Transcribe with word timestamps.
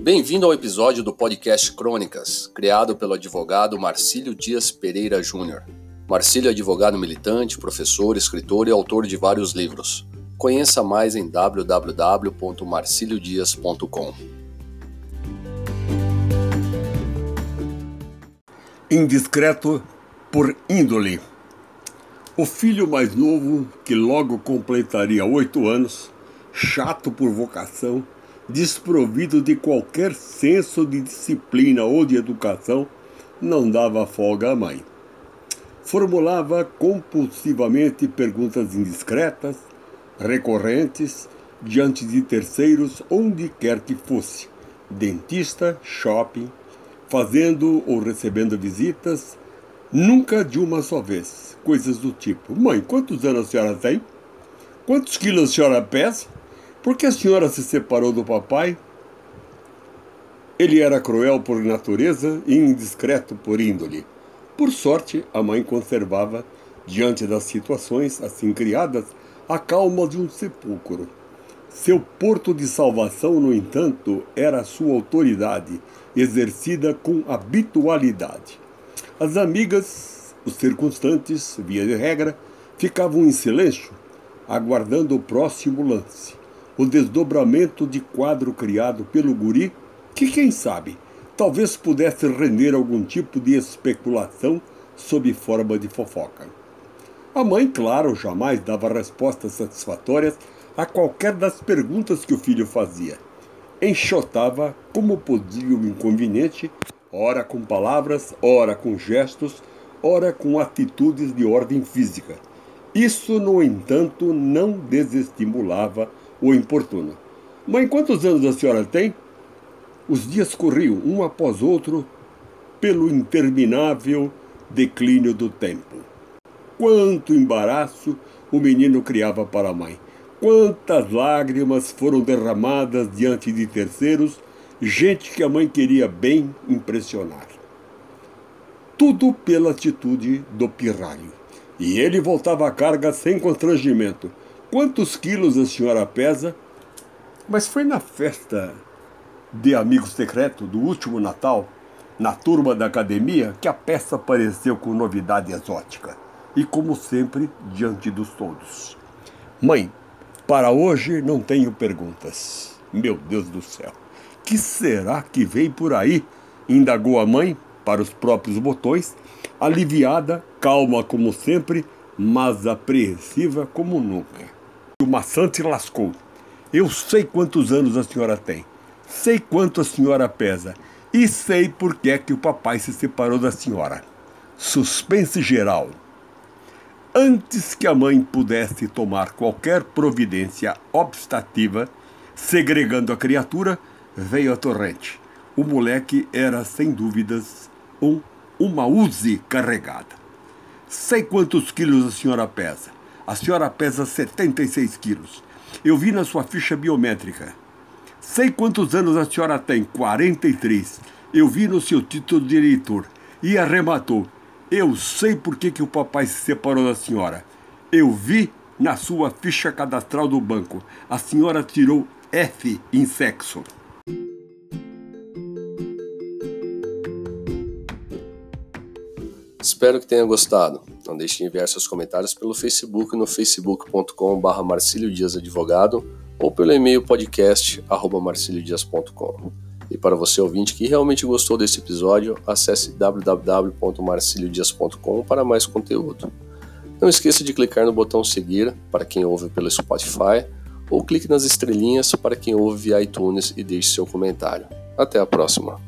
Bem-vindo 0.00 0.46
ao 0.46 0.54
episódio 0.54 1.02
do 1.02 1.12
podcast 1.12 1.72
Crônicas, 1.72 2.46
criado 2.54 2.94
pelo 2.96 3.14
advogado 3.14 3.76
Marcílio 3.78 4.34
Dias 4.34 4.70
Pereira 4.70 5.22
Júnior. 5.22 5.64
Marcílio 6.08 6.48
é 6.48 6.52
advogado 6.52 6.96
militante, 6.96 7.58
professor, 7.58 8.16
escritor 8.16 8.68
e 8.68 8.70
autor 8.70 9.06
de 9.06 9.16
vários 9.16 9.52
livros. 9.52 10.06
Conheça 10.38 10.82
mais 10.84 11.16
em 11.16 11.28
www.marciliodias.com. 11.28 14.14
Indiscreto 18.90 19.82
por 20.30 20.56
índole. 20.68 21.20
O 22.36 22.44
filho 22.46 22.88
mais 22.88 23.16
novo, 23.16 23.66
que 23.84 23.96
logo 23.96 24.38
completaria 24.38 25.24
oito 25.24 25.66
anos, 25.66 26.08
chato 26.52 27.10
por 27.10 27.30
vocação, 27.30 28.04
desprovido 28.48 29.42
de 29.42 29.54
qualquer 29.54 30.14
senso 30.14 30.86
de 30.86 31.00
disciplina 31.00 31.84
ou 31.84 32.04
de 32.06 32.16
educação, 32.16 32.88
não 33.40 33.70
dava 33.70 34.06
folga 34.06 34.52
à 34.52 34.56
mãe. 34.56 34.82
Formulava 35.82 36.64
compulsivamente 36.64 38.08
perguntas 38.08 38.74
indiscretas, 38.74 39.56
recorrentes, 40.18 41.28
diante 41.62 42.04
de 42.04 42.22
terceiros, 42.22 43.02
onde 43.10 43.48
quer 43.48 43.80
que 43.80 43.94
fosse 43.94 44.48
dentista, 44.90 45.78
shopping, 45.82 46.50
fazendo 47.08 47.82
ou 47.86 48.00
recebendo 48.00 48.58
visitas, 48.58 49.38
nunca 49.92 50.44
de 50.44 50.58
uma 50.58 50.82
só 50.82 51.00
vez. 51.00 51.56
Coisas 51.64 51.98
do 51.98 52.12
tipo: 52.12 52.54
Mãe, 52.54 52.80
quantos 52.80 53.24
anos 53.24 53.46
a 53.46 53.50
senhora 53.50 53.74
tem? 53.74 54.00
Quantos 54.86 55.16
quilos 55.16 55.50
a 55.50 55.52
senhora 55.54 55.82
pesa? 55.82 56.26
Por 56.82 56.96
que 56.96 57.06
a 57.06 57.12
senhora 57.12 57.48
se 57.48 57.62
separou 57.62 58.12
do 58.12 58.24
papai? 58.24 58.78
Ele 60.56 60.80
era 60.80 61.00
cruel 61.00 61.40
por 61.40 61.62
natureza 61.62 62.40
e 62.46 62.56
indiscreto 62.56 63.34
por 63.34 63.60
índole. 63.60 64.06
Por 64.56 64.70
sorte, 64.70 65.24
a 65.34 65.42
mãe 65.42 65.62
conservava, 65.62 66.44
diante 66.86 67.26
das 67.26 67.42
situações 67.42 68.22
assim 68.22 68.52
criadas, 68.52 69.04
a 69.48 69.58
calma 69.58 70.06
de 70.06 70.20
um 70.20 70.28
sepulcro. 70.28 71.08
Seu 71.68 71.98
porto 72.00 72.54
de 72.54 72.66
salvação, 72.66 73.40
no 73.40 73.52
entanto, 73.52 74.22
era 74.36 74.60
a 74.60 74.64
sua 74.64 74.94
autoridade, 74.94 75.80
exercida 76.14 76.94
com 76.94 77.24
habitualidade. 77.28 78.58
As 79.18 79.36
amigas, 79.36 80.34
os 80.44 80.54
circunstantes, 80.54 81.58
via 81.58 81.84
de 81.84 81.96
regra, 81.96 82.38
ficavam 82.76 83.22
em 83.22 83.32
silêncio, 83.32 83.92
aguardando 84.48 85.16
o 85.16 85.20
próximo 85.20 85.82
lance, 85.82 86.34
o 86.78 86.86
desdobramento 86.86 87.86
de 87.86 88.00
quadro 88.00 88.52
criado 88.54 89.04
pelo 89.04 89.34
guri, 89.34 89.72
que 90.14 90.30
quem 90.30 90.52
sabe, 90.52 90.96
talvez 91.36 91.76
pudesse 91.76 92.28
render 92.28 92.72
algum 92.72 93.02
tipo 93.02 93.40
de 93.40 93.56
especulação 93.56 94.62
sob 94.96 95.32
forma 95.34 95.76
de 95.76 95.88
fofoca. 95.88 96.46
A 97.34 97.44
mãe, 97.44 97.66
claro, 97.66 98.14
jamais 98.14 98.60
dava 98.60 98.88
respostas 98.88 99.52
satisfatórias 99.52 100.38
a 100.76 100.86
qualquer 100.86 101.32
das 101.34 101.60
perguntas 101.60 102.24
que 102.24 102.32
o 102.32 102.38
filho 102.38 102.66
fazia. 102.66 103.18
Enxotava 103.82 104.74
como 104.92 105.18
podia 105.18 105.76
o 105.76 105.86
inconveniente, 105.86 106.70
ora 107.12 107.42
com 107.42 107.60
palavras, 107.60 108.34
ora 108.40 108.74
com 108.74 108.96
gestos, 108.96 109.62
ora 110.02 110.32
com 110.32 110.58
atitudes 110.58 111.34
de 111.34 111.44
ordem 111.44 111.82
física. 111.84 112.36
Isso, 112.94 113.38
no 113.38 113.62
entanto, 113.62 114.32
não 114.32 114.72
desestimulava 114.72 116.08
o 116.40 116.54
importuno. 116.54 117.16
Mãe, 117.66 117.86
quantos 117.86 118.24
anos 118.24 118.44
a 118.44 118.52
senhora 118.52 118.84
tem? 118.84 119.14
Os 120.08 120.30
dias 120.30 120.54
corriam, 120.54 121.00
um 121.04 121.22
após 121.22 121.62
outro, 121.62 122.06
pelo 122.80 123.08
interminável 123.08 124.32
declínio 124.70 125.34
do 125.34 125.48
tempo. 125.48 125.96
Quanto 126.78 127.34
embaraço 127.34 128.16
o 128.50 128.60
menino 128.60 129.02
criava 129.02 129.44
para 129.44 129.68
a 129.70 129.74
mãe. 129.74 129.98
Quantas 130.40 131.10
lágrimas 131.10 131.90
foram 131.90 132.20
derramadas 132.20 133.08
diante 133.12 133.50
de 133.50 133.66
terceiros, 133.66 134.40
gente 134.80 135.32
que 135.32 135.42
a 135.42 135.48
mãe 135.48 135.68
queria 135.68 136.06
bem 136.06 136.54
impressionar. 136.68 137.46
Tudo 138.96 139.32
pela 139.32 139.72
atitude 139.72 140.44
do 140.52 140.68
pirralho. 140.68 141.32
E 141.78 141.98
ele 141.98 142.20
voltava 142.20 142.66
à 142.66 142.70
carga 142.70 143.12
sem 143.12 143.38
constrangimento. 143.38 144.30
Quantos 144.70 145.16
quilos 145.16 145.56
a 145.56 145.64
senhora 145.64 146.04
pesa? 146.04 146.54
Mas 147.48 147.66
foi 147.66 147.84
na 147.84 147.98
festa 147.98 148.74
de 149.50 149.74
amigo 149.74 150.06
secreto 150.06 150.66
do 150.66 150.78
último 150.78 151.18
Natal, 151.18 151.66
na 152.18 152.34
turma 152.34 152.74
da 152.74 152.84
academia, 152.84 153.54
que 153.62 153.66
a 153.66 153.72
peça 153.72 154.16
apareceu 154.16 154.76
com 154.76 154.92
novidade 154.92 155.52
exótica. 155.52 156.18
E 156.54 156.64
como 156.64 156.94
sempre, 156.94 157.48
diante 157.72 158.10
dos 158.10 158.28
todos. 158.28 158.94
Mãe, 159.58 159.90
para 160.46 160.70
hoje 160.70 161.22
não 161.22 161.40
tenho 161.40 161.72
perguntas. 161.72 162.78
Meu 162.92 163.16
Deus 163.16 163.48
do 163.48 163.62
céu. 163.62 163.94
Que 164.44 164.58
será 164.58 165.22
que 165.22 165.46
vem 165.46 165.70
por 165.70 165.94
aí? 165.94 166.22
indagou 166.68 167.18
a 167.18 167.24
mãe 167.24 167.56
para 167.86 168.02
os 168.02 168.10
próprios 168.10 168.58
botões, 168.58 169.16
aliviada, 169.58 170.44
calma 170.60 171.02
como 171.02 171.32
sempre, 171.32 171.86
mas 172.18 172.66
apreensiva 172.66 173.66
como 173.66 173.98
nunca. 173.98 174.57
O 175.00 175.06
maçante 175.06 175.62
lascou. 175.62 176.10
Eu 176.72 176.90
sei 176.90 177.22
quantos 177.22 177.70
anos 177.70 177.96
a 177.96 178.02
senhora 178.02 178.36
tem, 178.36 178.64
sei 179.06 179.38
quanto 179.38 179.80
a 179.80 179.84
senhora 179.84 180.28
pesa 180.28 180.74
e 181.14 181.28
sei 181.28 181.68
por 181.68 181.94
que 181.94 182.10
é 182.10 182.18
que 182.18 182.32
o 182.32 182.36
papai 182.36 182.80
se 182.80 182.92
separou 182.92 183.38
da 183.38 183.52
senhora. 183.52 184.02
Suspense 184.56 185.40
geral. 185.40 185.88
Antes 187.14 187.76
que 187.76 187.86
a 187.86 187.94
mãe 187.94 188.20
pudesse 188.20 188.88
tomar 188.88 189.34
qualquer 189.34 189.84
providência 189.84 190.76
obstativa, 190.92 191.88
segregando 192.34 193.12
a 193.12 193.16
criatura, 193.16 193.78
veio 194.16 194.52
a 194.52 194.56
torrente. 194.56 195.20
O 195.54 195.62
moleque 195.62 196.28
era, 196.32 196.64
sem 196.64 196.90
dúvidas, 196.90 197.70
um 198.02 198.20
uma 198.58 198.84
Uzi 198.84 199.40
carregada. 199.48 200.16
Sei 200.88 201.22
quantos 201.22 201.70
quilos 201.70 202.04
a 202.04 202.10
senhora 202.10 202.48
pesa. 202.48 202.97
A 203.28 203.34
senhora 203.34 203.68
pesa 203.68 204.06
76 204.06 204.96
quilos. 204.96 205.42
Eu 205.84 205.98
vi 205.98 206.10
na 206.10 206.24
sua 206.24 206.42
ficha 206.44 206.74
biométrica. 206.74 207.54
Sei 208.18 208.50
quantos 208.50 208.94
anos 208.94 209.18
a 209.18 209.26
senhora 209.26 209.58
tem. 209.58 209.84
43. 209.84 210.98
Eu 211.34 211.46
vi 211.46 211.68
no 211.68 211.78
seu 211.78 212.00
título 212.00 212.40
de 212.40 212.56
eleitor. 212.56 213.04
E 213.42 213.58
arrematou. 213.58 214.26
Eu 214.70 214.96
sei 214.96 215.36
por 215.36 215.56
que, 215.56 215.70
que 215.70 215.82
o 215.82 215.86
papai 215.86 216.24
se 216.24 216.40
separou 216.40 216.86
da 216.86 216.94
senhora. 216.94 217.44
Eu 217.92 218.10
vi 218.12 218.50
na 218.80 218.96
sua 218.96 219.30
ficha 219.30 219.70
cadastral 219.70 220.26
do 220.26 220.40
banco. 220.40 220.82
A 221.06 221.18
senhora 221.18 221.62
tirou 221.62 222.08
F 222.32 222.80
em 222.90 223.04
sexo. 223.04 223.62
Espero 229.60 230.00
que 230.00 230.06
tenha 230.06 230.24
gostado. 230.24 230.80
Não 231.08 231.16
deixe 231.16 231.38
de 231.38 231.44
enviar 231.44 231.66
seus 231.66 231.88
comentários 231.88 232.34
pelo 232.34 232.52
Facebook 232.52 233.16
no 233.16 233.26
facebook.com.br 233.26 234.62
Marcílio 234.62 235.10
Dias 235.10 235.34
Advogado 235.34 236.04
ou 236.38 236.52
pelo 236.52 236.70
e-mail 236.70 237.02
podcast.marciliodias.com. 237.02 239.50
E 239.90 239.96
para 239.96 240.14
você 240.14 240.42
ouvinte 240.42 240.74
que 240.74 240.86
realmente 240.86 241.24
gostou 241.24 241.56
desse 241.56 241.78
episódio, 241.78 242.36
acesse 242.46 242.92
www.marciliodias.com 242.92 245.24
para 245.24 245.42
mais 245.42 245.64
conteúdo. 245.64 246.30
Não 247.00 247.08
esqueça 247.08 247.42
de 247.42 247.54
clicar 247.54 247.86
no 247.86 247.92
botão 247.92 248.22
seguir 248.22 248.74
para 248.90 249.06
quem 249.06 249.24
ouve 249.24 249.48
pelo 249.48 249.70
Spotify 249.70 250.44
ou 250.90 251.02
clique 251.02 251.26
nas 251.26 251.44
estrelinhas 251.44 252.14
para 252.14 252.36
quem 252.36 252.54
ouve 252.54 252.82
via 252.82 253.00
iTunes 253.00 253.54
e 253.56 253.64
deixe 253.64 253.94
seu 253.94 254.06
comentário. 254.06 254.66
Até 254.98 255.18
a 255.18 255.24
próxima. 255.24 255.87